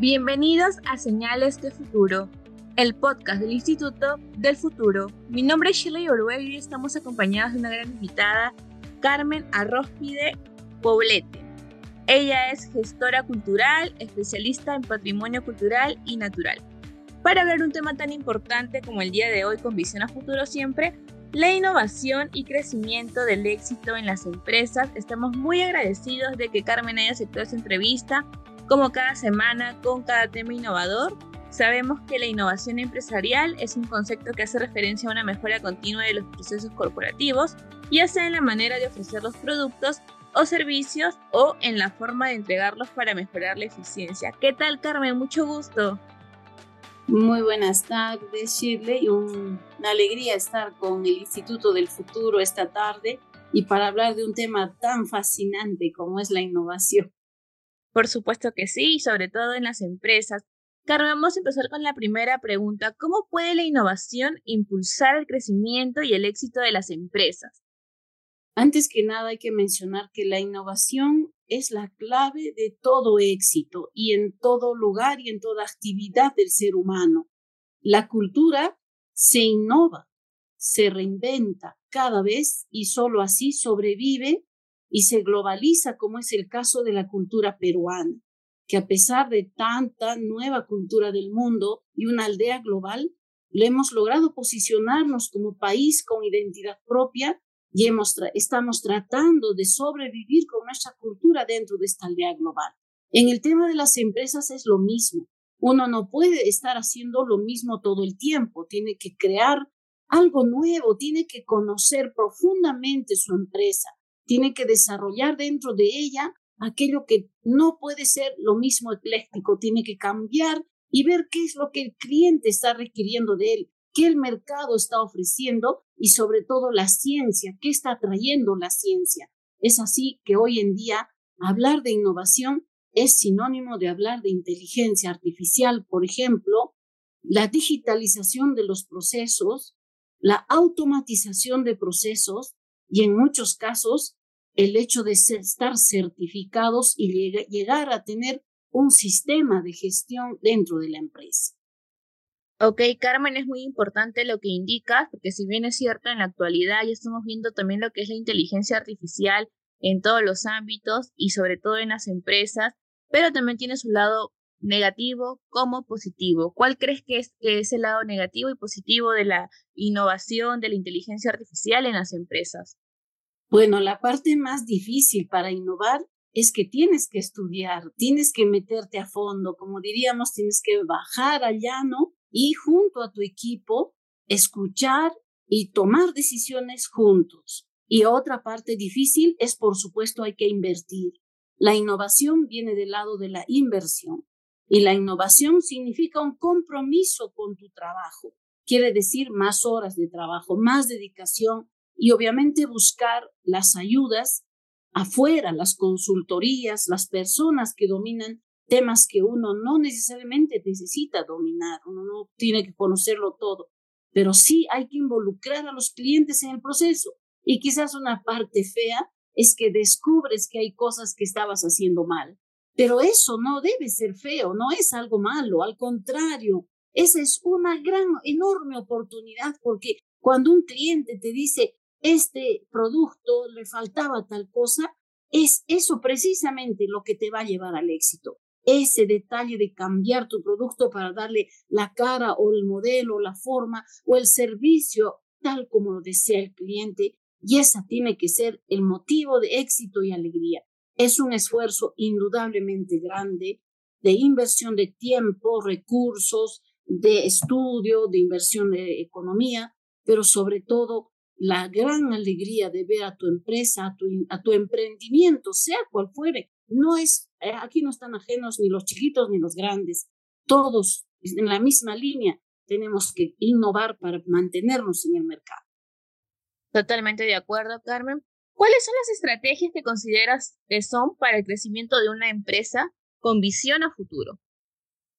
Bienvenidos 0.00 0.76
a 0.88 0.96
Señales 0.96 1.60
de 1.60 1.72
Futuro, 1.72 2.28
el 2.76 2.94
podcast 2.94 3.40
del 3.40 3.50
Instituto 3.50 4.14
del 4.36 4.56
Futuro. 4.56 5.08
Mi 5.28 5.42
nombre 5.42 5.70
es 5.70 5.76
Shirley 5.76 6.08
Oruel 6.08 6.46
y 6.46 6.56
estamos 6.56 6.94
acompañados 6.94 7.54
de 7.54 7.58
una 7.58 7.70
gran 7.70 7.90
invitada, 7.90 8.54
Carmen 9.00 9.44
Arróspide 9.50 10.38
Poblete. 10.82 11.40
Ella 12.06 12.52
es 12.52 12.72
gestora 12.72 13.24
cultural, 13.24 13.92
especialista 13.98 14.76
en 14.76 14.82
patrimonio 14.82 15.44
cultural 15.44 15.98
y 16.04 16.16
natural. 16.16 16.58
Para 17.24 17.40
hablar 17.40 17.60
un 17.62 17.72
tema 17.72 17.96
tan 17.96 18.12
importante 18.12 18.80
como 18.80 19.02
el 19.02 19.10
día 19.10 19.28
de 19.30 19.44
hoy 19.44 19.56
con 19.56 19.74
visión 19.74 20.04
a 20.04 20.08
futuro 20.08 20.46
siempre, 20.46 20.96
la 21.32 21.52
innovación 21.52 22.30
y 22.32 22.44
crecimiento 22.44 23.24
del 23.24 23.44
éxito 23.46 23.96
en 23.96 24.06
las 24.06 24.26
empresas, 24.26 24.90
estamos 24.94 25.36
muy 25.36 25.60
agradecidos 25.60 26.36
de 26.36 26.50
que 26.50 26.62
Carmen 26.62 27.00
haya 27.00 27.10
aceptado 27.10 27.42
esta 27.42 27.56
entrevista 27.56 28.24
como 28.68 28.92
cada 28.92 29.14
semana 29.14 29.80
con 29.82 30.02
cada 30.02 30.28
tema 30.28 30.54
innovador. 30.54 31.16
Sabemos 31.50 32.00
que 32.06 32.18
la 32.18 32.26
innovación 32.26 32.78
empresarial 32.78 33.56
es 33.58 33.76
un 33.76 33.84
concepto 33.84 34.32
que 34.32 34.42
hace 34.42 34.58
referencia 34.58 35.08
a 35.08 35.12
una 35.12 35.24
mejora 35.24 35.60
continua 35.60 36.04
de 36.04 36.14
los 36.14 36.24
procesos 36.26 36.70
corporativos, 36.72 37.56
ya 37.90 38.06
sea 38.06 38.26
en 38.26 38.32
la 38.32 38.42
manera 38.42 38.78
de 38.78 38.86
ofrecer 38.86 39.22
los 39.22 39.36
productos 39.38 40.02
o 40.34 40.44
servicios 40.44 41.18
o 41.32 41.56
en 41.62 41.78
la 41.78 41.90
forma 41.90 42.28
de 42.28 42.34
entregarlos 42.34 42.88
para 42.90 43.14
mejorar 43.14 43.58
la 43.58 43.64
eficiencia. 43.64 44.32
¿Qué 44.38 44.52
tal, 44.52 44.78
Carmen? 44.80 45.16
Mucho 45.16 45.46
gusto. 45.46 45.98
Muy 47.06 47.40
buenas 47.40 47.84
tardes, 47.84 48.60
Shirley. 48.60 49.08
una 49.08 49.58
alegría 49.90 50.34
estar 50.34 50.74
con 50.74 51.06
el 51.06 51.18
Instituto 51.18 51.72
del 51.72 51.88
Futuro 51.88 52.38
esta 52.38 52.70
tarde 52.70 53.18
y 53.50 53.62
para 53.62 53.86
hablar 53.86 54.14
de 54.14 54.26
un 54.26 54.34
tema 54.34 54.76
tan 54.78 55.06
fascinante 55.06 55.90
como 55.96 56.20
es 56.20 56.30
la 56.30 56.42
innovación. 56.42 57.10
Por 57.98 58.06
supuesto 58.06 58.52
que 58.54 58.68
sí, 58.68 59.00
sobre 59.00 59.28
todo 59.28 59.54
en 59.54 59.64
las 59.64 59.80
empresas. 59.80 60.44
Carmen, 60.84 61.14
vamos 61.14 61.36
a 61.36 61.40
empezar 61.40 61.68
con 61.68 61.82
la 61.82 61.94
primera 61.94 62.38
pregunta. 62.38 62.94
¿Cómo 62.96 63.26
puede 63.28 63.56
la 63.56 63.64
innovación 63.64 64.36
impulsar 64.44 65.16
el 65.16 65.26
crecimiento 65.26 66.04
y 66.04 66.14
el 66.14 66.24
éxito 66.24 66.60
de 66.60 66.70
las 66.70 66.90
empresas? 66.90 67.60
Antes 68.54 68.88
que 68.88 69.02
nada 69.02 69.30
hay 69.30 69.38
que 69.38 69.50
mencionar 69.50 70.10
que 70.12 70.26
la 70.26 70.38
innovación 70.38 71.34
es 71.48 71.72
la 71.72 71.92
clave 71.98 72.52
de 72.56 72.78
todo 72.80 73.18
éxito 73.18 73.90
y 73.92 74.12
en 74.12 74.38
todo 74.38 74.76
lugar 74.76 75.18
y 75.18 75.30
en 75.30 75.40
toda 75.40 75.64
actividad 75.64 76.32
del 76.36 76.50
ser 76.50 76.76
humano. 76.76 77.28
La 77.80 78.06
cultura 78.06 78.78
se 79.12 79.40
innova, 79.40 80.08
se 80.56 80.88
reinventa 80.88 81.76
cada 81.88 82.22
vez 82.22 82.68
y 82.70 82.84
solo 82.84 83.22
así 83.22 83.50
sobrevive 83.50 84.44
y 84.90 85.02
se 85.02 85.22
globaliza, 85.22 85.96
como 85.96 86.18
es 86.18 86.32
el 86.32 86.48
caso 86.48 86.82
de 86.82 86.92
la 86.92 87.08
cultura 87.08 87.58
peruana, 87.58 88.20
que 88.66 88.76
a 88.76 88.86
pesar 88.86 89.28
de 89.28 89.50
tanta 89.56 90.16
nueva 90.16 90.66
cultura 90.66 91.12
del 91.12 91.30
mundo 91.30 91.84
y 91.94 92.06
una 92.06 92.26
aldea 92.26 92.60
global, 92.60 93.14
le 93.50 93.66
hemos 93.66 93.92
logrado 93.92 94.34
posicionarnos 94.34 95.30
como 95.30 95.56
país 95.56 96.04
con 96.04 96.24
identidad 96.24 96.78
propia 96.86 97.40
y 97.72 97.88
estamos 98.34 98.82
tratando 98.82 99.54
de 99.54 99.64
sobrevivir 99.64 100.46
con 100.46 100.64
nuestra 100.64 100.94
cultura 100.98 101.44
dentro 101.46 101.76
de 101.78 101.86
esta 101.86 102.06
aldea 102.06 102.34
global. 102.34 102.72
En 103.10 103.28
el 103.28 103.40
tema 103.40 103.68
de 103.68 103.74
las 103.74 103.96
empresas 103.96 104.50
es 104.50 104.64
lo 104.66 104.78
mismo. 104.78 105.28
Uno 105.60 105.88
no 105.88 106.08
puede 106.10 106.48
estar 106.48 106.76
haciendo 106.76 107.26
lo 107.26 107.38
mismo 107.38 107.80
todo 107.80 108.04
el 108.04 108.16
tiempo, 108.16 108.66
tiene 108.68 108.96
que 108.98 109.16
crear 109.16 109.58
algo 110.08 110.46
nuevo, 110.46 110.96
tiene 110.96 111.26
que 111.26 111.44
conocer 111.44 112.12
profundamente 112.14 113.16
su 113.16 113.34
empresa, 113.34 113.90
tiene 114.28 114.52
que 114.52 114.66
desarrollar 114.66 115.38
dentro 115.38 115.74
de 115.74 115.84
ella 115.84 116.34
aquello 116.60 117.04
que 117.06 117.30
no 117.42 117.78
puede 117.80 118.04
ser 118.04 118.34
lo 118.38 118.56
mismo 118.56 118.92
ecléctico, 118.92 119.58
tiene 119.58 119.82
que 119.82 119.96
cambiar 119.96 120.64
y 120.90 121.04
ver 121.04 121.28
qué 121.30 121.44
es 121.44 121.54
lo 121.56 121.70
que 121.72 121.82
el 121.82 121.96
cliente 121.96 122.50
está 122.50 122.74
requiriendo 122.74 123.36
de 123.36 123.54
él, 123.54 123.70
qué 123.94 124.06
el 124.06 124.16
mercado 124.16 124.76
está 124.76 125.00
ofreciendo 125.00 125.84
y 125.96 126.10
sobre 126.10 126.44
todo 126.44 126.70
la 126.70 126.88
ciencia, 126.88 127.56
qué 127.60 127.70
está 127.70 127.98
trayendo 128.00 128.54
la 128.54 128.70
ciencia. 128.70 129.30
Es 129.60 129.80
así 129.80 130.20
que 130.24 130.36
hoy 130.36 130.60
en 130.60 130.74
día 130.74 131.08
hablar 131.40 131.82
de 131.82 131.92
innovación 131.92 132.66
es 132.92 133.18
sinónimo 133.18 133.78
de 133.78 133.88
hablar 133.88 134.20
de 134.20 134.30
inteligencia 134.30 135.10
artificial, 135.10 135.86
por 135.86 136.04
ejemplo, 136.04 136.74
la 137.22 137.46
digitalización 137.46 138.54
de 138.54 138.64
los 138.64 138.84
procesos, 138.84 139.74
la 140.18 140.44
automatización 140.48 141.64
de 141.64 141.76
procesos 141.76 142.56
y 142.88 143.04
en 143.04 143.16
muchos 143.16 143.54
casos 143.54 144.17
el 144.58 144.76
hecho 144.76 145.04
de 145.04 145.12
estar 145.12 145.78
certificados 145.78 146.94
y 146.96 147.46
llegar 147.48 147.92
a 147.92 148.02
tener 148.02 148.42
un 148.72 148.90
sistema 148.90 149.62
de 149.62 149.72
gestión 149.72 150.36
dentro 150.42 150.78
de 150.78 150.88
la 150.88 150.98
empresa. 150.98 151.54
Ok, 152.58 152.82
Carmen, 152.98 153.36
es 153.36 153.46
muy 153.46 153.62
importante 153.62 154.24
lo 154.24 154.40
que 154.40 154.48
indicas, 154.48 155.06
porque 155.12 155.30
si 155.30 155.46
bien 155.46 155.64
es 155.64 155.76
cierto, 155.76 156.08
en 156.08 156.18
la 156.18 156.24
actualidad 156.24 156.80
ya 156.84 156.90
estamos 156.90 157.22
viendo 157.24 157.52
también 157.52 157.80
lo 157.80 157.92
que 157.92 158.02
es 158.02 158.08
la 158.08 158.16
inteligencia 158.16 158.76
artificial 158.76 159.48
en 159.78 160.00
todos 160.00 160.22
los 160.22 160.44
ámbitos 160.44 161.12
y 161.14 161.30
sobre 161.30 161.56
todo 161.56 161.78
en 161.78 161.90
las 161.90 162.08
empresas, 162.08 162.74
pero 163.10 163.30
también 163.30 163.58
tiene 163.58 163.76
su 163.76 163.90
lado 163.90 164.32
negativo 164.58 165.40
como 165.50 165.84
positivo. 165.84 166.52
¿Cuál 166.52 166.78
crees 166.78 167.04
que 167.06 167.18
es, 167.18 167.32
que 167.38 167.60
es 167.60 167.72
el 167.72 167.82
lado 167.82 168.02
negativo 168.02 168.50
y 168.50 168.56
positivo 168.56 169.12
de 169.12 169.24
la 169.24 169.50
innovación, 169.74 170.58
de 170.58 170.70
la 170.70 170.74
inteligencia 170.74 171.30
artificial 171.30 171.86
en 171.86 171.92
las 171.92 172.12
empresas? 172.12 172.76
Bueno, 173.50 173.80
la 173.80 173.98
parte 173.98 174.36
más 174.36 174.66
difícil 174.66 175.26
para 175.26 175.50
innovar 175.50 176.06
es 176.34 176.52
que 176.52 176.64
tienes 176.64 177.08
que 177.08 177.18
estudiar, 177.18 177.92
tienes 177.96 178.32
que 178.32 178.44
meterte 178.44 178.98
a 178.98 179.06
fondo, 179.06 179.54
como 179.56 179.80
diríamos, 179.80 180.32
tienes 180.32 180.60
que 180.62 180.82
bajar 180.84 181.42
al 181.42 181.58
llano 181.58 182.12
y 182.30 182.52
junto 182.52 183.02
a 183.02 183.10
tu 183.10 183.22
equipo 183.22 183.94
escuchar 184.26 185.12
y 185.46 185.70
tomar 185.70 186.12
decisiones 186.12 186.88
juntos. 186.88 187.66
Y 187.86 188.04
otra 188.04 188.42
parte 188.42 188.76
difícil 188.76 189.34
es, 189.38 189.56
por 189.56 189.76
supuesto, 189.76 190.22
hay 190.22 190.34
que 190.34 190.46
invertir. 190.46 191.14
La 191.56 191.74
innovación 191.74 192.46
viene 192.46 192.74
del 192.74 192.90
lado 192.90 193.16
de 193.16 193.30
la 193.30 193.44
inversión 193.48 194.26
y 194.68 194.80
la 194.80 194.92
innovación 194.92 195.62
significa 195.62 196.20
un 196.20 196.36
compromiso 196.36 197.32
con 197.34 197.56
tu 197.56 197.70
trabajo. 197.70 198.34
Quiere 198.66 198.92
decir 198.92 199.30
más 199.30 199.64
horas 199.64 199.96
de 199.96 200.08
trabajo, 200.08 200.58
más 200.58 200.88
dedicación, 200.88 201.70
y 201.98 202.12
obviamente 202.12 202.64
buscar 202.64 203.24
las 203.42 203.76
ayudas 203.76 204.44
afuera, 204.92 205.52
las 205.52 205.74
consultorías, 205.74 206.86
las 206.88 207.08
personas 207.08 207.74
que 207.76 207.88
dominan 207.88 208.42
temas 208.68 209.06
que 209.08 209.22
uno 209.22 209.54
no 209.54 209.78
necesariamente 209.78 210.62
necesita 210.64 211.24
dominar, 211.24 211.80
uno 211.86 212.04
no 212.04 212.30
tiene 212.36 212.62
que 212.62 212.74
conocerlo 212.74 213.36
todo, 213.38 213.70
pero 214.12 214.32
sí 214.32 214.66
hay 214.70 214.86
que 214.88 214.98
involucrar 214.98 215.66
a 215.66 215.72
los 215.72 215.92
clientes 215.92 216.42
en 216.42 216.50
el 216.50 216.60
proceso. 216.60 217.14
Y 217.44 217.60
quizás 217.60 217.94
una 217.94 218.22
parte 218.22 218.62
fea 218.62 219.10
es 219.34 219.54
que 219.56 219.70
descubres 219.72 220.48
que 220.50 220.60
hay 220.60 220.74
cosas 220.74 221.14
que 221.16 221.24
estabas 221.24 221.62
haciendo 221.62 222.04
mal. 222.04 222.38
Pero 222.74 223.00
eso 223.00 223.38
no 223.42 223.60
debe 223.60 223.88
ser 223.88 224.14
feo, 224.14 224.54
no 224.54 224.66
es 224.78 224.92
algo 224.92 225.18
malo, 225.18 225.64
al 225.64 225.76
contrario, 225.76 226.68
esa 226.92 227.20
es 227.20 227.40
una 227.42 227.80
gran, 227.80 228.06
enorme 228.24 228.78
oportunidad 228.78 229.56
porque 229.62 229.98
cuando 230.20 230.52
un 230.52 230.62
cliente 230.62 231.18
te 231.18 231.32
dice, 231.32 231.77
este 232.00 232.66
producto 232.70 233.48
le 233.54 233.64
faltaba 233.64 234.26
tal 234.26 234.48
cosa, 234.50 234.94
es 235.30 235.64
eso 235.66 236.00
precisamente 236.00 236.86
lo 236.88 237.02
que 237.04 237.14
te 237.14 237.30
va 237.30 237.40
a 237.40 237.44
llevar 237.44 237.74
al 237.74 237.90
éxito. 237.90 238.38
Ese 238.64 239.06
detalle 239.06 239.56
de 239.56 239.72
cambiar 239.72 240.28
tu 240.28 240.42
producto 240.42 240.90
para 240.90 241.12
darle 241.12 241.48
la 241.68 241.92
cara 241.94 242.34
o 242.34 242.52
el 242.52 242.64
modelo, 242.64 243.18
la 243.18 243.34
forma 243.34 243.84
o 244.04 244.16
el 244.16 244.26
servicio 244.26 245.16
tal 245.40 245.68
como 245.68 245.92
lo 245.92 246.00
desea 246.00 246.40
el 246.40 246.54
cliente. 246.54 247.16
Y 247.40 247.58
esa 247.58 247.84
tiene 247.86 248.16
que 248.16 248.28
ser 248.28 248.62
el 248.68 248.82
motivo 248.82 249.40
de 249.40 249.58
éxito 249.60 250.02
y 250.02 250.12
alegría. 250.12 250.62
Es 250.96 251.20
un 251.20 251.32
esfuerzo 251.32 251.94
indudablemente 251.96 252.98
grande 252.98 253.62
de 254.00 254.12
inversión 254.12 254.76
de 254.76 254.88
tiempo, 254.88 255.60
recursos, 255.60 256.62
de 256.84 257.26
estudio, 257.26 258.06
de 258.08 258.18
inversión 258.18 258.70
de 258.70 259.00
economía, 259.00 259.74
pero 260.04 260.24
sobre 260.24 260.60
todo 260.60 261.12
la 261.38 261.68
gran 261.68 262.12
alegría 262.12 262.68
de 262.68 262.84
ver 262.84 263.04
a 263.04 263.16
tu 263.16 263.26
empresa, 263.26 263.86
a 263.86 263.96
tu, 263.96 264.06
a 264.28 264.42
tu 264.42 264.52
emprendimiento, 264.52 265.52
sea 265.52 265.78
cual 265.90 266.10
fuere. 266.12 266.50
No 266.66 266.96
es, 266.96 267.30
eh, 267.40 267.52
aquí 267.54 267.80
no 267.80 267.90
están 267.90 268.14
ajenos 268.14 268.58
ni 268.60 268.68
los 268.68 268.84
chiquitos 268.84 269.30
ni 269.30 269.38
los 269.38 269.54
grandes. 269.54 270.10
Todos 270.46 271.06
en 271.22 271.46
la 271.46 271.60
misma 271.60 271.94
línea 271.94 272.40
tenemos 272.66 273.12
que 273.14 273.34
innovar 273.38 273.98
para 273.98 274.20
mantenernos 274.26 275.06
en 275.06 275.16
el 275.16 275.24
mercado. 275.24 275.62
Totalmente 276.72 277.24
de 277.24 277.34
acuerdo, 277.34 277.80
Carmen. 277.84 278.22
¿Cuáles 278.52 278.84
son 278.84 278.94
las 279.00 279.10
estrategias 279.10 279.70
que 279.72 279.82
consideras 279.82 280.58
que 280.66 280.82
son 280.82 281.16
para 281.16 281.38
el 281.38 281.44
crecimiento 281.44 281.98
de 281.98 282.10
una 282.10 282.28
empresa 282.28 282.92
con 283.20 283.40
visión 283.40 283.84
a 283.84 283.94
futuro? 283.94 284.40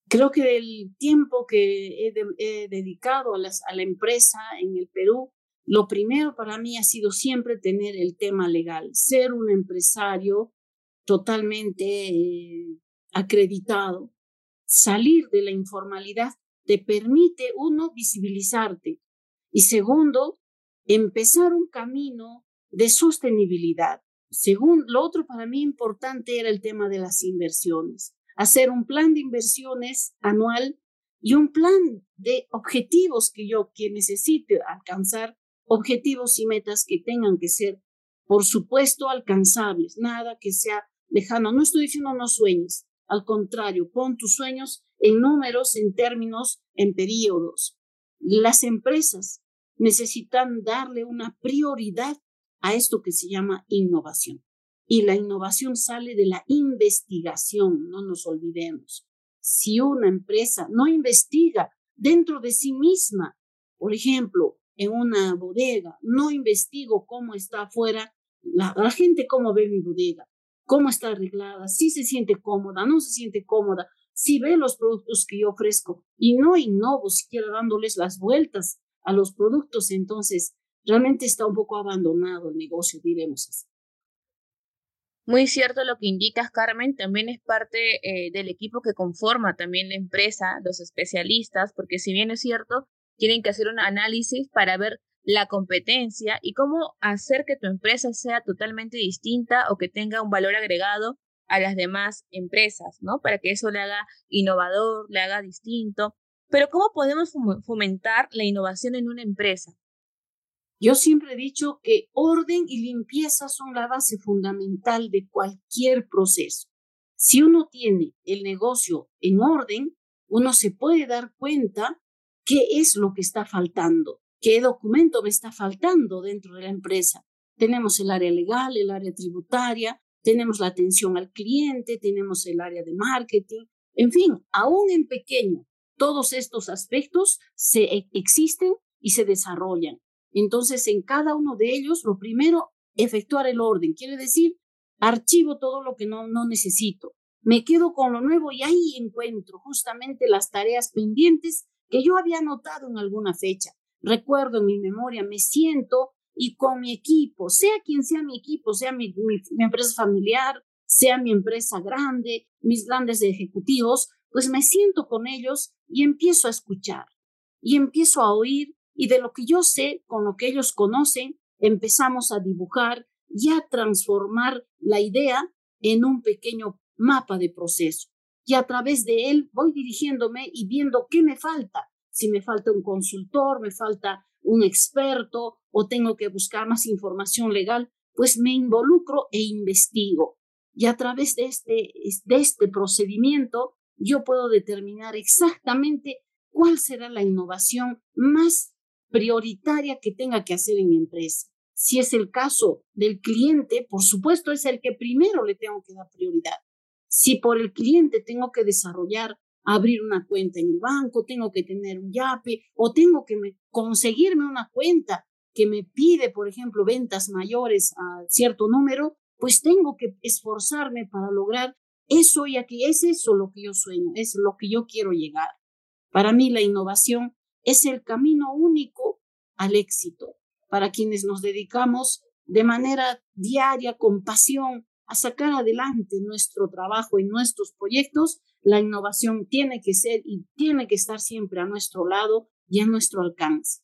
Creo 0.10 0.32
que 0.32 0.58
el 0.58 0.96
tiempo 0.98 1.46
que 1.48 2.08
he, 2.08 2.68
dedicado 2.68 3.36
a, 3.36 3.38
las, 3.38 3.62
a 3.68 3.76
la 3.76 3.84
empresa 3.84 4.40
en 4.62 4.76
el 4.76 4.90
Perú 4.90 5.32
lo 5.70 5.88
primero 5.88 6.36
para 6.36 6.58
mí 6.58 6.78
ha 6.78 6.84
sido 6.84 7.12
siempre 7.12 7.60
tener 7.60 7.96
el 7.96 8.18
tema 8.18 8.48
legal, 8.48 8.90
ser 8.94 9.34
un 9.34 9.52
empresario 9.52 10.52
totalmente 11.06 12.08
eh, 12.08 12.80
acreditado, 13.14 14.12
salir 14.66 15.30
de 15.30 15.44
la 15.44 15.52
informalidad 15.52 16.34
te 16.66 16.80
permite, 16.80 17.52
uno, 17.56 17.92
visibilizarte 17.94 19.00
y 19.52 19.62
segundo, 19.62 20.40
empezar 20.86 21.54
un 21.54 21.68
camino 21.68 22.48
de 22.72 22.90
sostenibilidad. 22.90 24.02
Según 24.32 24.86
lo 24.88 25.04
otro 25.04 25.28
para 25.28 25.46
mí 25.46 25.62
importante 25.62 26.40
era 26.40 26.50
el 26.50 26.62
tema 26.62 26.90
de 26.90 26.98
las 26.98 27.24
inversiones. 27.24 28.16
Hacer 28.36 28.72
un 28.72 28.88
plan 28.88 29.14
de 29.14 29.20
inversiones 29.20 30.16
anual 30.20 30.80
y 31.22 31.36
un 31.36 31.52
plan 31.52 32.08
de 32.16 32.48
objetivos 32.50 33.32
que 33.32 33.48
yo 33.48 33.72
que 33.76 33.92
necesite 33.92 34.60
alcanzar, 34.68 35.38
objetivos 35.70 36.40
y 36.40 36.48
metas 36.48 36.84
que 36.86 37.00
tengan 37.00 37.38
que 37.38 37.48
ser, 37.48 37.82
por 38.26 38.44
supuesto, 38.44 39.08
alcanzables, 39.08 39.98
nada 40.00 40.38
que 40.42 40.52
sea 40.52 40.84
lejano. 41.08 41.52
No 41.52 41.62
estoy 41.62 41.84
diciendo 41.84 42.14
no 42.14 42.28
sueños, 42.28 42.86
al 43.08 43.24
contrario, 43.24 43.90
pon 43.92 44.18
tus 44.18 44.36
sueños 44.36 44.84
en 44.98 45.22
números, 45.22 45.76
en 45.76 45.94
términos, 45.94 46.62
en 46.74 46.94
periodos. 46.94 47.78
Las 48.20 48.64
empresas 48.64 49.42
necesitan 49.78 50.64
darle 50.64 51.06
una 51.06 51.38
prioridad 51.40 52.18
a 52.62 52.74
esto 52.74 53.02
que 53.02 53.12
se 53.12 53.30
llama 53.30 53.66
innovación. 53.68 54.44
Y 54.88 55.04
la 55.04 55.16
innovación 55.16 55.76
sale 55.76 56.16
de 56.16 56.26
la 56.26 56.44
investigación, 56.48 57.90
no 57.90 58.02
nos 58.02 58.26
olvidemos. 58.26 59.08
Si 59.40 59.80
una 59.80 60.08
empresa 60.08 60.68
no 60.72 60.88
investiga 60.88 61.70
dentro 61.96 62.40
de 62.40 62.52
sí 62.52 62.74
misma, 62.74 63.38
por 63.78 63.94
ejemplo, 63.94 64.60
en 64.80 64.92
una 64.92 65.36
bodega, 65.36 65.98
no 66.02 66.32
investigo 66.32 67.06
cómo 67.06 67.36
está 67.36 67.64
afuera, 67.64 68.16
la, 68.42 68.74
gente 68.92 69.28
cómo 69.28 69.54
ve 69.54 69.68
mi 69.68 69.82
bodega, 69.82 70.26
cómo 70.64 70.88
está 70.88 71.10
arreglada, 71.10 71.68
si 71.68 71.90
se 71.90 72.04
siente 72.04 72.38
cómoda, 72.42 72.86
no 72.86 73.02
se 73.02 73.12
siente 73.12 73.44
cómoda, 73.46 73.90
si 74.14 74.40
ve 74.40 74.56
los 74.56 74.78
productos 74.78 75.26
que 75.28 75.42
yo 75.42 75.50
ofrezco 75.50 76.06
y 76.18 76.38
no 76.38 76.56
innovo 76.56 77.10
siquiera 77.10 77.48
dándoles 77.52 77.98
las 77.98 78.20
vueltas 78.20 78.80
a 79.04 79.12
los 79.12 79.34
productos, 79.34 79.92
entonces 79.92 80.56
realmente 80.86 81.26
está 81.26 81.46
un 81.46 81.56
poco 81.56 81.76
abandonado 81.76 82.50
el 82.50 82.56
negocio, 82.56 83.02
diremos 83.04 83.50
así. 83.50 83.68
Muy 85.26 85.46
cierto 85.48 85.84
lo 85.84 85.98
que 85.98 86.08
indicas, 86.08 86.50
Carmen. 86.52 86.96
También 86.96 87.28
es 87.28 87.40
parte 87.42 88.00
eh, 88.02 88.32
del 88.32 88.48
equipo 88.48 88.82
que 88.82 88.94
conforma 88.94 89.56
también 89.56 89.90
la 89.90 89.96
empresa, 89.96 90.60
los 90.64 90.80
especialistas, 90.80 91.74
porque 91.76 92.00
si 92.00 92.14
bien 92.14 92.32
es 92.32 92.40
cierto, 92.40 92.88
tienen 93.20 93.44
que 93.44 93.50
hacer 93.50 93.68
un 93.68 93.80
análisis 93.80 94.50
para 94.50 94.78
ver 94.78 95.00
la 95.24 95.46
competencia 95.46 96.40
y 96.42 96.54
cómo 96.54 96.96
hacer 97.02 97.44
que 97.46 97.58
tu 97.58 97.68
empresa 97.68 98.14
sea 98.14 98.42
totalmente 98.42 98.98
distinta 98.98 99.66
o 99.70 99.78
que 99.78 99.90
tenga 99.90 100.24
un 100.24 100.30
valor 100.30 100.56
agregado 100.56 101.20
a 101.48 101.60
las 101.60 101.76
demás 101.76 102.26
empresas, 102.32 102.98
¿no? 103.02 103.20
Para 103.22 103.38
que 103.40 103.52
eso 103.52 103.70
le 103.70 103.80
haga 103.80 104.08
innovador, 104.30 105.06
le 105.10 105.20
haga 105.20 105.42
distinto. 105.42 106.16
Pero 106.48 106.70
¿cómo 106.72 106.92
podemos 106.94 107.34
fomentar 107.66 108.30
la 108.32 108.46
innovación 108.46 108.96
en 108.96 109.08
una 109.08 109.22
empresa? 109.22 109.72
Yo 110.80 110.96
siempre 110.96 111.34
he 111.34 111.36
dicho 111.36 111.82
que 111.84 112.08
orden 112.14 112.64
y 112.68 112.82
limpieza 112.82 113.50
son 113.50 113.74
la 113.74 113.88
base 113.88 114.18
fundamental 114.18 115.10
de 115.10 115.28
cualquier 115.30 116.08
proceso. 116.08 116.70
Si 117.16 117.42
uno 117.42 117.68
tiene 117.70 118.14
el 118.24 118.44
negocio 118.44 119.10
en 119.20 119.42
orden, 119.42 119.98
uno 120.30 120.54
se 120.54 120.72
puede 120.72 121.06
dar 121.06 121.34
cuenta 121.36 122.00
qué 122.50 122.80
es 122.80 122.96
lo 122.96 123.14
que 123.14 123.22
está 123.22 123.46
faltando 123.46 124.20
qué 124.42 124.62
documento 124.62 125.22
me 125.22 125.30
está 125.30 125.52
faltando 125.52 126.22
dentro 126.22 126.56
de 126.56 126.64
la 126.64 126.70
empresa. 126.70 127.26
Tenemos 127.58 128.00
el 128.00 128.10
área 128.12 128.32
legal, 128.32 128.78
el 128.78 128.90
área 128.90 129.14
tributaria, 129.14 130.02
tenemos 130.24 130.60
la 130.60 130.68
atención 130.68 131.18
al 131.18 131.32
cliente, 131.32 131.98
tenemos 131.98 132.46
el 132.46 132.62
área 132.62 132.84
de 132.84 132.94
marketing, 132.94 133.66
en 133.94 134.12
fin, 134.12 134.46
aún 134.52 134.90
en 134.92 135.08
pequeño, 135.08 135.66
todos 135.98 136.34
estos 136.34 136.70
aspectos 136.70 137.40
se 137.56 137.84
e, 137.84 138.10
existen 138.14 138.74
y 139.00 139.12
se 139.12 139.26
desarrollan. 139.26 139.98
Entonces, 140.32 140.88
en 140.88 141.02
cada 141.02 141.36
uno 141.36 141.56
de 141.58 141.74
ellos, 141.74 142.04
lo 142.06 142.18
primero, 142.18 142.70
efectuar 142.96 143.48
el 143.48 143.60
orden, 143.60 143.94
quiere 143.94 144.16
decir, 144.16 144.58
archivo 145.00 145.58
todo 145.58 145.84
lo 145.84 145.96
que 145.96 146.06
no, 146.06 146.28
no 146.28 146.46
necesito, 146.48 147.14
me 147.42 147.64
quedo 147.64 147.94
con 147.94 148.14
lo 148.14 148.22
nuevo 148.22 148.52
y 148.52 148.64
ahí 148.64 148.96
encuentro 148.98 149.60
justamente 149.60 150.28
las 150.28 150.50
tareas 150.50 150.92
pendientes 150.94 151.68
que 151.90 152.04
yo 152.04 152.18
había 152.18 152.38
anotado 152.38 152.88
en 152.88 152.98
alguna 152.98 153.34
fecha 153.34 153.72
recuerdo 154.02 154.60
en 154.60 154.66
mi 154.66 154.80
memoria, 154.80 155.24
me 155.24 155.40
siento 155.40 156.12
y 156.36 156.56
con 156.56 156.80
mi 156.80 156.94
equipo, 156.94 157.50
sea 157.50 157.74
quien 157.84 158.04
sea 158.04 158.24
mi 158.24 158.38
equipo, 158.38 158.74
sea 158.74 158.92
mi, 158.92 159.14
empresa 159.58 160.04
familiar, 160.04 160.64
sea 160.86 161.18
mi 161.18 161.32
empresa 161.32 161.82
grande, 161.82 162.48
mis 162.62 162.86
grandes 162.86 163.22
ejecutivos, 163.22 164.10
pues 164.30 164.50
me 164.50 164.62
siento 164.62 165.08
con 165.08 165.28
ellos 165.28 165.74
y 165.88 166.04
empiezo 166.04 166.48
a 166.48 166.52
escuchar 166.52 167.06
y 167.62 167.76
empiezo 167.76 168.22
a 168.22 168.34
oír 168.34 168.76
y 168.94 169.08
de 169.08 169.20
lo 169.20 169.32
que 169.34 169.46
yo 169.46 169.64
sé, 169.64 170.04
con 170.08 170.24
lo 170.24 170.36
que 170.38 170.48
ellos 170.48 170.72
conocen, 170.72 171.40
empezamos 171.58 172.32
a 172.32 172.40
dibujar 172.40 173.08
y 173.28 173.50
a 173.52 173.68
transformar 173.70 174.66
la 174.80 175.00
idea 175.02 175.54
en 175.82 176.06
un 176.06 176.22
pequeño 176.22 176.80
mapa 176.98 177.38
de 177.38 177.50
proceso. 177.50 178.10
Y 178.50 178.56
a 178.56 178.64
través 178.64 179.06
de 179.06 179.30
él 179.30 179.48
voy 179.54 179.74
dirigiéndome 179.74 180.50
y 180.52 180.66
viendo 180.66 181.06
qué 181.08 181.22
me 181.22 181.38
falta, 181.38 181.88
si 182.10 182.32
me 182.32 182.42
falta 182.42 182.72
un 182.72 182.82
consultor, 182.82 183.62
me 183.62 183.70
falta 183.70 184.26
un 184.42 184.64
experto 184.64 185.60
o 185.70 185.88
tengo 185.88 186.16
que 186.16 186.30
buscar 186.30 186.68
más 186.68 186.88
información 186.88 187.54
legal, 187.54 187.92
pues 188.16 188.40
me 188.40 188.52
involucro 188.52 189.28
e 189.32 189.40
investigo. 189.40 190.40
Y 190.74 190.88
a 190.88 190.98
través 190.98 191.36
de 191.36 191.46
este, 191.46 191.92
de 192.26 192.36
este 192.38 192.68
procedimiento 192.70 193.76
yo 193.98 194.24
puedo 194.24 194.50
determinar 194.50 195.16
exactamente 195.16 196.18
cuál 196.50 196.80
será 196.80 197.08
la 197.08 197.22
innovación 197.22 198.02
más 198.16 198.74
prioritaria 199.12 200.00
que 200.02 200.12
tenga 200.12 200.44
que 200.44 200.56
hacer 200.56 200.80
en 200.80 200.90
mi 200.90 200.98
empresa. 200.98 201.52
Si 201.76 202.00
es 202.00 202.14
el 202.14 202.32
caso 202.32 202.82
del 202.94 203.20
cliente, 203.20 203.86
por 203.88 204.02
supuesto 204.02 204.52
es 204.52 204.66
el 204.66 204.80
que 204.82 204.94
primero 204.98 205.46
le 205.46 205.54
tengo 205.54 205.84
que 205.86 205.94
dar 205.94 206.10
prioridad. 206.12 206.58
Si 207.10 207.38
por 207.40 207.60
el 207.60 207.74
cliente 207.74 208.22
tengo 208.22 208.52
que 208.52 208.64
desarrollar 208.64 209.38
abrir 209.64 210.02
una 210.02 210.26
cuenta 210.26 210.60
en 210.60 210.70
el 210.70 210.80
banco, 210.80 211.26
tengo 211.26 211.52
que 211.52 211.64
tener 211.64 212.00
un 212.00 212.12
YAPE 212.14 212.64
o 212.76 212.94
tengo 212.94 213.26
que 213.26 213.36
conseguirme 213.70 214.46
una 214.46 214.70
cuenta 214.72 215.28
que 215.54 215.68
me 215.68 215.84
pide, 215.84 216.30
por 216.30 216.48
ejemplo, 216.48 216.86
ventas 216.86 217.30
mayores 217.30 217.94
a 217.98 218.24
cierto 218.28 218.68
número, 218.68 219.18
pues 219.38 219.62
tengo 219.62 219.96
que 219.98 220.16
esforzarme 220.22 221.08
para 221.08 221.32
lograr 221.32 221.76
eso 222.08 222.48
y 222.48 222.58
aquí 222.58 222.86
es 222.86 223.04
eso 223.04 223.36
lo 223.36 223.52
que 223.52 223.64
yo 223.64 223.74
sueño, 223.74 224.12
es 224.16 224.36
lo 224.36 224.56
que 224.58 224.70
yo 224.70 224.86
quiero 224.86 225.12
llegar. 225.12 225.50
Para 226.12 226.32
mí 226.32 226.50
la 226.50 226.62
innovación 226.62 227.36
es 227.64 227.86
el 227.86 228.04
camino 228.04 228.54
único 228.54 229.22
al 229.56 229.76
éxito 229.76 230.36
para 230.70 230.92
quienes 230.92 231.26
nos 231.26 231.42
dedicamos 231.42 232.24
de 232.46 232.64
manera 232.64 233.24
diaria, 233.34 233.98
con 233.98 234.24
pasión, 234.24 234.88
a 235.10 235.16
sacar 235.16 235.52
adelante 235.52 236.18
nuestro 236.22 236.70
trabajo 236.70 237.20
y 237.20 237.26
nuestros 237.26 237.74
proyectos 237.78 238.42
la 238.62 238.80
innovación 238.80 239.48
tiene 239.48 239.82
que 239.84 239.96
ser 239.96 240.22
y 240.24 240.46
tiene 240.56 240.88
que 240.88 240.96
estar 240.96 241.20
siempre 241.20 241.62
a 241.62 241.66
nuestro 241.66 242.08
lado 242.08 242.48
y 242.68 242.82
a 242.82 242.86
nuestro 242.86 243.22
alcance. 243.22 243.82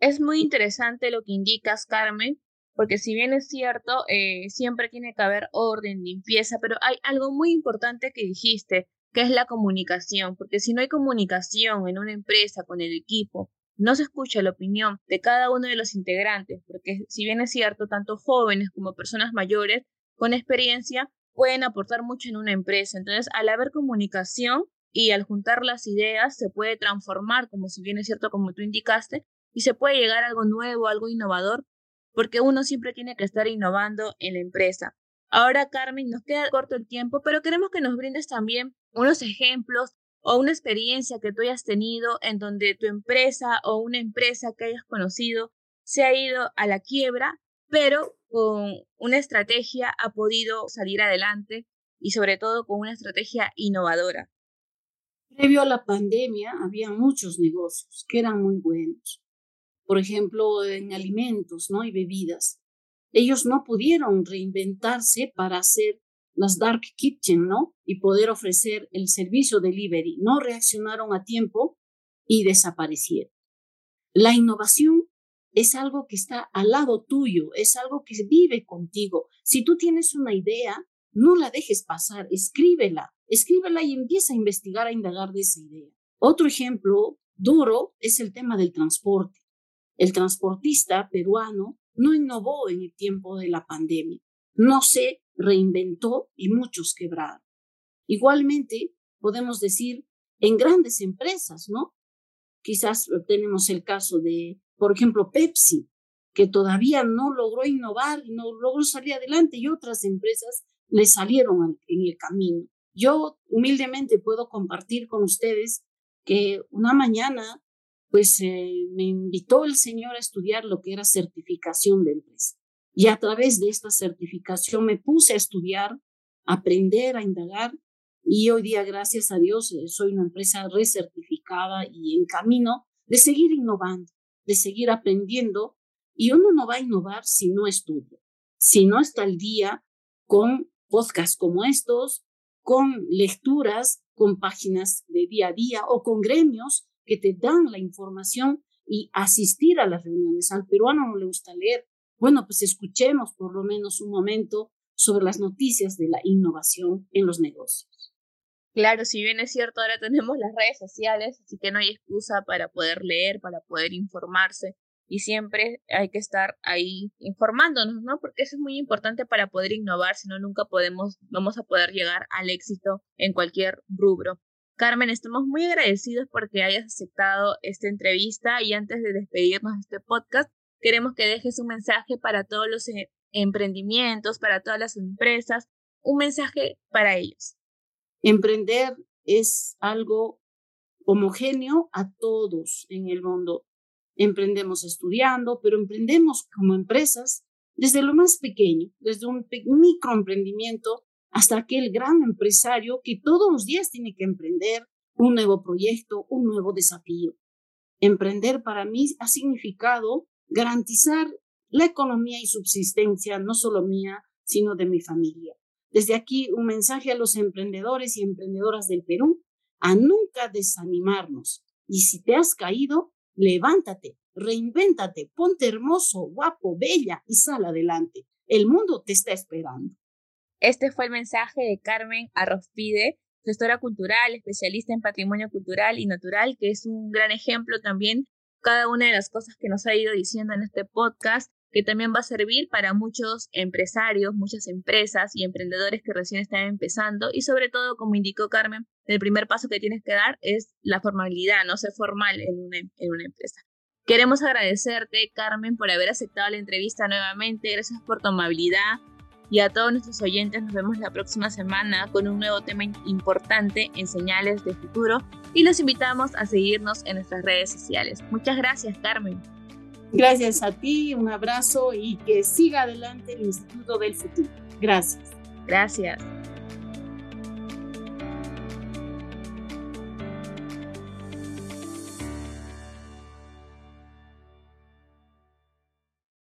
Es 0.00 0.20
muy 0.20 0.40
interesante 0.40 1.12
lo 1.12 1.22
que 1.22 1.32
indicas, 1.32 1.86
Carmen, 1.86 2.40
porque 2.74 2.98
si 2.98 3.14
bien 3.14 3.32
es 3.32 3.46
cierto, 3.46 4.04
eh, 4.08 4.48
siempre 4.48 4.88
tiene 4.88 5.14
que 5.14 5.22
haber 5.22 5.48
orden, 5.52 6.02
limpieza, 6.02 6.58
pero 6.60 6.76
hay 6.80 6.96
algo 7.04 7.30
muy 7.32 7.52
importante 7.52 8.10
que 8.12 8.22
dijiste, 8.22 8.88
que 9.12 9.22
es 9.22 9.30
la 9.30 9.44
comunicación, 9.44 10.34
porque 10.34 10.58
si 10.58 10.72
no 10.74 10.80
hay 10.80 10.88
comunicación 10.88 11.88
en 11.88 11.98
una 11.98 12.12
empresa 12.12 12.64
con 12.64 12.80
el 12.80 12.92
equipo, 12.92 13.52
no 13.76 13.94
se 13.94 14.02
escucha 14.02 14.42
la 14.42 14.50
opinión 14.50 14.98
de 15.06 15.20
cada 15.20 15.50
uno 15.50 15.68
de 15.68 15.76
los 15.76 15.94
integrantes, 15.94 16.62
porque 16.66 17.04
si 17.08 17.24
bien 17.24 17.40
es 17.40 17.52
cierto, 17.52 17.86
tanto 17.86 18.16
jóvenes 18.16 18.70
como 18.70 18.94
personas 18.94 19.32
mayores 19.32 19.84
con 20.20 20.34
experiencia 20.34 21.10
pueden 21.32 21.64
aportar 21.64 22.02
mucho 22.02 22.28
en 22.28 22.36
una 22.36 22.52
empresa. 22.52 22.98
Entonces, 22.98 23.26
al 23.32 23.48
haber 23.48 23.70
comunicación 23.70 24.64
y 24.92 25.12
al 25.12 25.22
juntar 25.22 25.64
las 25.64 25.86
ideas, 25.86 26.36
se 26.36 26.50
puede 26.50 26.76
transformar, 26.76 27.48
como 27.48 27.68
si 27.68 27.80
bien 27.80 27.96
es 27.96 28.04
cierto, 28.04 28.28
como 28.28 28.52
tú 28.52 28.60
indicaste, 28.60 29.24
y 29.54 29.62
se 29.62 29.72
puede 29.72 29.96
llegar 29.96 30.22
a 30.22 30.26
algo 30.26 30.44
nuevo, 30.44 30.88
algo 30.88 31.08
innovador, 31.08 31.64
porque 32.12 32.42
uno 32.42 32.64
siempre 32.64 32.92
tiene 32.92 33.16
que 33.16 33.24
estar 33.24 33.48
innovando 33.48 34.14
en 34.18 34.34
la 34.34 34.40
empresa. 34.40 34.94
Ahora, 35.30 35.70
Carmen, 35.70 36.10
nos 36.10 36.22
queda 36.22 36.50
corto 36.50 36.76
el 36.76 36.86
tiempo, 36.86 37.22
pero 37.24 37.40
queremos 37.40 37.70
que 37.70 37.80
nos 37.80 37.96
brindes 37.96 38.26
también 38.26 38.76
unos 38.92 39.22
ejemplos 39.22 39.94
o 40.20 40.36
una 40.36 40.50
experiencia 40.50 41.18
que 41.18 41.32
tú 41.32 41.40
hayas 41.40 41.64
tenido 41.64 42.18
en 42.20 42.38
donde 42.38 42.74
tu 42.74 42.86
empresa 42.86 43.60
o 43.64 43.78
una 43.78 43.98
empresa 43.98 44.52
que 44.54 44.66
hayas 44.66 44.84
conocido 44.84 45.50
se 45.82 46.02
ha 46.02 46.14
ido 46.14 46.50
a 46.56 46.66
la 46.66 46.80
quiebra, 46.80 47.40
pero 47.70 48.18
con 48.30 48.74
una 48.96 49.18
estrategia 49.18 49.94
ha 49.98 50.12
podido 50.12 50.68
salir 50.68 51.02
adelante 51.02 51.66
y 51.98 52.12
sobre 52.12 52.38
todo 52.38 52.64
con 52.64 52.80
una 52.80 52.92
estrategia 52.92 53.52
innovadora. 53.56 54.30
Previo 55.36 55.62
a 55.62 55.66
la 55.66 55.84
pandemia 55.84 56.52
había 56.62 56.90
muchos 56.90 57.38
negocios 57.38 58.04
que 58.08 58.20
eran 58.20 58.42
muy 58.42 58.58
buenos. 58.58 59.22
Por 59.84 59.98
ejemplo, 59.98 60.64
en 60.64 60.92
alimentos 60.92 61.66
¿no? 61.70 61.84
y 61.84 61.90
bebidas. 61.90 62.60
Ellos 63.12 63.44
no 63.44 63.64
pudieron 63.64 64.24
reinventarse 64.24 65.32
para 65.34 65.58
hacer 65.58 66.00
las 66.34 66.58
dark 66.58 66.80
kitchen, 66.96 67.48
¿no? 67.48 67.74
Y 67.84 67.98
poder 67.98 68.30
ofrecer 68.30 68.88
el 68.92 69.08
servicio 69.08 69.60
delivery. 69.60 70.18
No 70.20 70.38
reaccionaron 70.38 71.12
a 71.12 71.24
tiempo 71.24 71.76
y 72.26 72.44
desaparecieron. 72.44 73.32
La 74.14 74.32
innovación 74.32 75.09
es 75.52 75.74
algo 75.74 76.06
que 76.08 76.16
está 76.16 76.48
al 76.52 76.70
lado 76.70 77.04
tuyo, 77.06 77.50
es 77.54 77.76
algo 77.76 78.02
que 78.04 78.14
vive 78.28 78.64
contigo. 78.64 79.28
Si 79.42 79.64
tú 79.64 79.76
tienes 79.76 80.14
una 80.14 80.34
idea, 80.34 80.76
no 81.12 81.34
la 81.34 81.50
dejes 81.50 81.84
pasar, 81.84 82.28
escríbela, 82.30 83.12
escríbela 83.26 83.82
y 83.82 83.92
empieza 83.92 84.32
a 84.32 84.36
investigar, 84.36 84.86
a 84.86 84.92
indagar 84.92 85.32
de 85.32 85.40
esa 85.40 85.60
idea. 85.60 85.90
Otro 86.18 86.46
ejemplo 86.46 87.18
duro 87.34 87.94
es 87.98 88.20
el 88.20 88.32
tema 88.32 88.56
del 88.56 88.72
transporte. 88.72 89.40
El 89.96 90.12
transportista 90.12 91.08
peruano 91.10 91.78
no 91.94 92.14
innovó 92.14 92.68
en 92.68 92.82
el 92.82 92.94
tiempo 92.94 93.36
de 93.36 93.48
la 93.48 93.66
pandemia, 93.66 94.20
no 94.54 94.80
se 94.80 95.22
reinventó 95.34 96.30
y 96.36 96.48
muchos 96.48 96.94
quebraron. 96.94 97.42
Igualmente, 98.06 98.94
podemos 99.18 99.60
decir 99.60 100.06
en 100.38 100.56
grandes 100.56 101.00
empresas, 101.00 101.68
¿no? 101.68 101.94
Quizás 102.62 103.08
tenemos 103.26 103.68
el 103.68 103.84
caso 103.84 104.20
de, 104.20 104.58
por 104.80 104.92
ejemplo, 104.92 105.30
Pepsi, 105.30 105.90
que 106.32 106.48
todavía 106.48 107.04
no 107.04 107.34
logró 107.34 107.66
innovar, 107.66 108.22
no 108.26 108.50
logró 108.54 108.82
salir 108.82 109.12
adelante 109.12 109.58
y 109.58 109.68
otras 109.68 110.04
empresas 110.04 110.64
le 110.88 111.04
salieron 111.04 111.78
en 111.86 112.06
el 112.06 112.16
camino. 112.16 112.66
Yo 112.94 113.38
humildemente 113.46 114.18
puedo 114.18 114.48
compartir 114.48 115.06
con 115.06 115.22
ustedes 115.22 115.84
que 116.24 116.62
una 116.70 116.94
mañana, 116.94 117.62
pues 118.08 118.40
eh, 118.40 118.86
me 118.92 119.04
invitó 119.04 119.66
el 119.66 119.76
Señor 119.76 120.16
a 120.16 120.18
estudiar 120.18 120.64
lo 120.64 120.80
que 120.80 120.94
era 120.94 121.04
certificación 121.04 122.02
de 122.04 122.12
empresa. 122.12 122.56
Y 122.94 123.08
a 123.08 123.18
través 123.18 123.60
de 123.60 123.68
esta 123.68 123.90
certificación 123.90 124.86
me 124.86 124.96
puse 124.96 125.34
a 125.34 125.36
estudiar, 125.36 125.92
a 126.46 126.54
aprender, 126.54 127.18
a 127.18 127.22
indagar. 127.22 127.72
Y 128.24 128.48
hoy 128.48 128.62
día, 128.62 128.82
gracias 128.82 129.30
a 129.30 129.38
Dios, 129.38 129.72
eh, 129.72 129.88
soy 129.88 130.12
una 130.12 130.22
empresa 130.22 130.66
recertificada 130.72 131.84
y 131.92 132.16
en 132.16 132.24
camino 132.24 132.86
de 133.04 133.18
seguir 133.18 133.52
innovando, 133.52 134.10
de 134.50 134.56
seguir 134.56 134.90
aprendiendo. 134.90 135.76
Y 136.16 136.32
uno 136.32 136.50
no 136.52 136.66
va 136.66 136.74
a 136.74 136.80
innovar 136.80 137.24
si 137.24 137.50
no 137.50 137.68
estudia, 137.68 138.18
si 138.58 138.84
no 138.84 138.98
está 139.00 139.22
al 139.22 139.38
día 139.38 139.84
con 140.26 140.68
podcasts 140.88 141.36
como 141.36 141.64
estos, 141.64 142.24
con 142.62 143.06
lecturas, 143.08 144.02
con 144.14 144.40
páginas 144.40 145.04
de 145.06 145.28
día 145.28 145.48
a 145.48 145.52
día 145.52 145.82
o 145.88 146.02
con 146.02 146.20
gremios 146.20 146.88
que 147.06 147.16
te 147.16 147.32
dan 147.32 147.70
la 147.70 147.78
información 147.78 148.64
y 148.84 149.08
asistir 149.12 149.78
a 149.78 149.86
las 149.86 150.02
reuniones. 150.02 150.50
Al 150.50 150.66
peruano 150.66 151.06
no 151.06 151.16
le 151.16 151.26
gusta 151.26 151.54
leer. 151.54 151.88
Bueno, 152.18 152.44
pues 152.44 152.62
escuchemos 152.62 153.32
por 153.34 153.54
lo 153.54 153.62
menos 153.62 154.00
un 154.00 154.10
momento 154.10 154.72
sobre 154.96 155.24
las 155.24 155.38
noticias 155.38 155.96
de 155.96 156.08
la 156.08 156.20
innovación 156.24 157.08
en 157.12 157.24
los 157.24 157.38
negocios. 157.38 157.89
Claro, 158.72 159.04
si 159.04 159.22
bien 159.22 159.40
es 159.40 159.52
cierto, 159.52 159.80
ahora 159.80 159.98
tenemos 159.98 160.36
las 160.38 160.52
redes 160.56 160.78
sociales, 160.78 161.40
así 161.44 161.58
que 161.60 161.72
no 161.72 161.78
hay 161.78 161.90
excusa 161.90 162.42
para 162.46 162.68
poder 162.68 163.02
leer, 163.02 163.40
para 163.40 163.60
poder 163.66 163.92
informarse 163.92 164.76
y 165.10 165.18
siempre 165.18 165.82
hay 165.88 166.08
que 166.08 166.18
estar 166.18 166.56
ahí 166.62 167.10
informándonos, 167.18 168.00
¿no? 168.04 168.20
Porque 168.20 168.44
eso 168.44 168.54
es 168.54 168.60
muy 168.60 168.78
importante 168.78 169.26
para 169.26 169.48
poder 169.48 169.72
innovar, 169.72 170.14
si 170.14 170.28
no 170.28 170.38
nunca 170.38 170.66
podemos, 170.66 171.18
vamos 171.30 171.58
a 171.58 171.64
poder 171.64 171.90
llegar 171.90 172.26
al 172.30 172.48
éxito 172.48 173.02
en 173.16 173.32
cualquier 173.32 173.82
rubro. 173.88 174.40
Carmen, 174.76 175.10
estamos 175.10 175.42
muy 175.46 175.64
agradecidos 175.64 176.28
porque 176.30 176.62
hayas 176.62 176.84
aceptado 176.84 177.56
esta 177.62 177.88
entrevista 177.88 178.62
y 178.62 178.72
antes 178.72 179.02
de 179.02 179.12
despedirnos 179.12 179.72
de 179.72 179.80
este 179.80 180.00
podcast, 180.00 180.48
queremos 180.80 181.14
que 181.16 181.26
dejes 181.26 181.58
un 181.58 181.66
mensaje 181.66 182.16
para 182.16 182.44
todos 182.44 182.68
los 182.70 182.88
eh, 182.88 183.10
emprendimientos, 183.32 184.38
para 184.38 184.60
todas 184.60 184.78
las 184.78 184.96
empresas, 184.96 185.68
un 186.02 186.18
mensaje 186.18 186.78
para 186.88 187.16
ellos. 187.16 187.56
Emprender 188.22 188.96
es 189.24 189.76
algo 189.80 190.40
homogéneo 191.04 191.88
a 191.92 192.12
todos 192.18 192.86
en 192.88 193.08
el 193.08 193.22
mundo 193.22 193.64
emprendemos 194.24 194.84
estudiando, 194.84 195.60
pero 195.62 195.78
emprendemos 195.78 196.46
como 196.54 196.74
empresas 196.74 197.42
desde 197.74 198.02
lo 198.02 198.14
más 198.14 198.36
pequeño, 198.38 198.90
desde 198.98 199.26
un 199.26 199.46
microemprendimiento 199.80 201.04
hasta 201.30 201.56
aquel 201.56 201.90
gran 201.90 202.22
empresario 202.22 203.00
que 203.02 203.18
todos 203.22 203.50
los 203.50 203.64
días 203.64 203.90
tiene 203.90 204.14
que 204.14 204.24
emprender 204.24 204.86
un 205.14 205.34
nuevo 205.34 205.62
proyecto, 205.62 206.26
un 206.28 206.44
nuevo 206.44 206.74
desafío. 206.74 207.34
Emprender 208.00 208.62
para 208.62 208.84
mí 208.84 209.06
ha 209.20 209.26
significado 209.26 210.26
garantizar 210.48 211.26
la 211.70 211.86
economía 211.86 212.38
y 212.42 212.46
subsistencia, 212.46 213.38
no 213.38 213.54
solo 213.54 213.86
mía, 213.86 214.22
sino 214.44 214.74
de 214.74 214.84
mi 214.84 215.00
familia. 215.00 215.54
Desde 215.90 216.14
aquí 216.14 216.50
un 216.52 216.66
mensaje 216.66 217.10
a 217.10 217.16
los 217.16 217.36
emprendedores 217.36 218.16
y 218.16 218.22
emprendedoras 218.22 218.86
del 218.86 219.02
Perú, 219.04 219.42
a 219.80 219.94
nunca 219.94 220.48
desanimarnos. 220.52 221.64
Y 221.88 222.02
si 222.02 222.22
te 222.22 222.36
has 222.36 222.54
caído, 222.54 223.12
levántate, 223.34 224.16
reinvéntate, 224.34 225.30
ponte 225.34 225.66
hermoso, 225.66 226.20
guapo, 226.20 226.76
bella 226.78 227.22
y 227.26 227.34
sal 227.34 227.64
adelante. 227.64 228.26
El 228.46 228.66
mundo 228.66 229.02
te 229.04 229.12
está 229.12 229.32
esperando. 229.32 229.94
Este 230.60 230.92
fue 230.92 231.06
el 231.06 231.10
mensaje 231.10 231.62
de 231.62 231.80
Carmen 231.82 232.28
Arrozpide, 232.34 233.18
gestora 233.44 233.78
cultural, 233.78 234.34
especialista 234.34 234.92
en 234.92 235.00
patrimonio 235.00 235.48
cultural 235.50 235.98
y 235.98 236.06
natural, 236.06 236.56
que 236.58 236.70
es 236.70 236.86
un 236.86 237.10
gran 237.10 237.30
ejemplo 237.30 237.80
también 237.80 238.26
cada 238.60 238.88
una 238.88 239.06
de 239.06 239.12
las 239.12 239.30
cosas 239.30 239.56
que 239.58 239.68
nos 239.68 239.86
ha 239.86 239.94
ido 239.94 240.12
diciendo 240.12 240.52
en 240.54 240.62
este 240.62 240.84
podcast, 240.84 241.50
que 241.72 241.82
también 241.82 242.12
va 242.14 242.20
a 242.20 242.24
servir 242.24 242.68
para 242.68 242.94
muchos 242.94 243.48
empresarios, 243.52 244.34
muchas 244.34 244.66
empresas 244.66 245.32
y 245.34 245.44
emprendedores 245.44 246.02
que 246.02 246.12
recién 246.12 246.40
están 246.40 246.66
empezando 246.66 247.30
y 247.32 247.42
sobre 247.42 247.68
todo, 247.68 247.96
como 247.96 248.14
indicó 248.14 248.48
Carmen, 248.48 248.86
el 249.06 249.18
primer 249.18 249.46
paso 249.46 249.68
que 249.68 249.80
tienes 249.80 250.02
que 250.04 250.12
dar 250.12 250.38
es 250.40 250.74
la 250.82 251.00
formalidad, 251.00 251.64
no 251.66 251.76
ser 251.76 251.92
formal 251.92 252.40
en 252.40 252.58
una, 252.58 253.24
empresa. 253.24 253.60
Queremos 254.06 254.42
agradecerte, 254.42 255.30
Carmen, 255.34 255.76
por 255.76 255.90
haber 255.90 256.08
aceptado 256.08 256.50
la 256.50 256.56
entrevista 256.56 257.06
nuevamente. 257.06 257.72
Gracias 257.72 258.00
por 258.02 258.20
tu 258.20 258.28
amabilidad. 258.28 258.98
Y 259.50 259.58
a 259.60 259.68
todos 259.68 259.90
nuestros 259.90 260.22
oyentes 260.22 260.62
nos 260.62 260.72
vemos 260.72 260.98
la 260.98 261.10
próxima 261.10 261.50
semana 261.50 262.06
con 262.12 262.28
un 262.28 262.38
nuevo 262.38 262.60
tema 262.60 262.84
importante 262.84 263.90
en 263.96 264.06
Señales 264.06 264.64
de 264.64 264.74
Futuro 264.74 265.18
y 265.54 265.64
los 265.64 265.80
invitamos 265.80 266.34
a 266.36 266.46
seguirnos 266.46 267.04
en 267.04 267.16
nuestras 267.16 267.44
redes 267.44 267.72
sociales. 267.72 268.22
Muchas 268.30 268.56
gracias, 268.56 268.96
Carmen. 268.98 269.40
Gracias 270.12 270.62
a 270.62 270.72
ti, 270.72 271.14
un 271.14 271.28
abrazo 271.28 271.92
y 271.92 272.16
que 272.16 272.42
siga 272.42 272.82
adelante 272.82 273.34
el 273.34 273.42
Instituto 273.42 273.98
del 273.98 274.14
Futuro. 274.14 274.48
Gracias. 274.80 275.30
Gracias. 275.66 276.18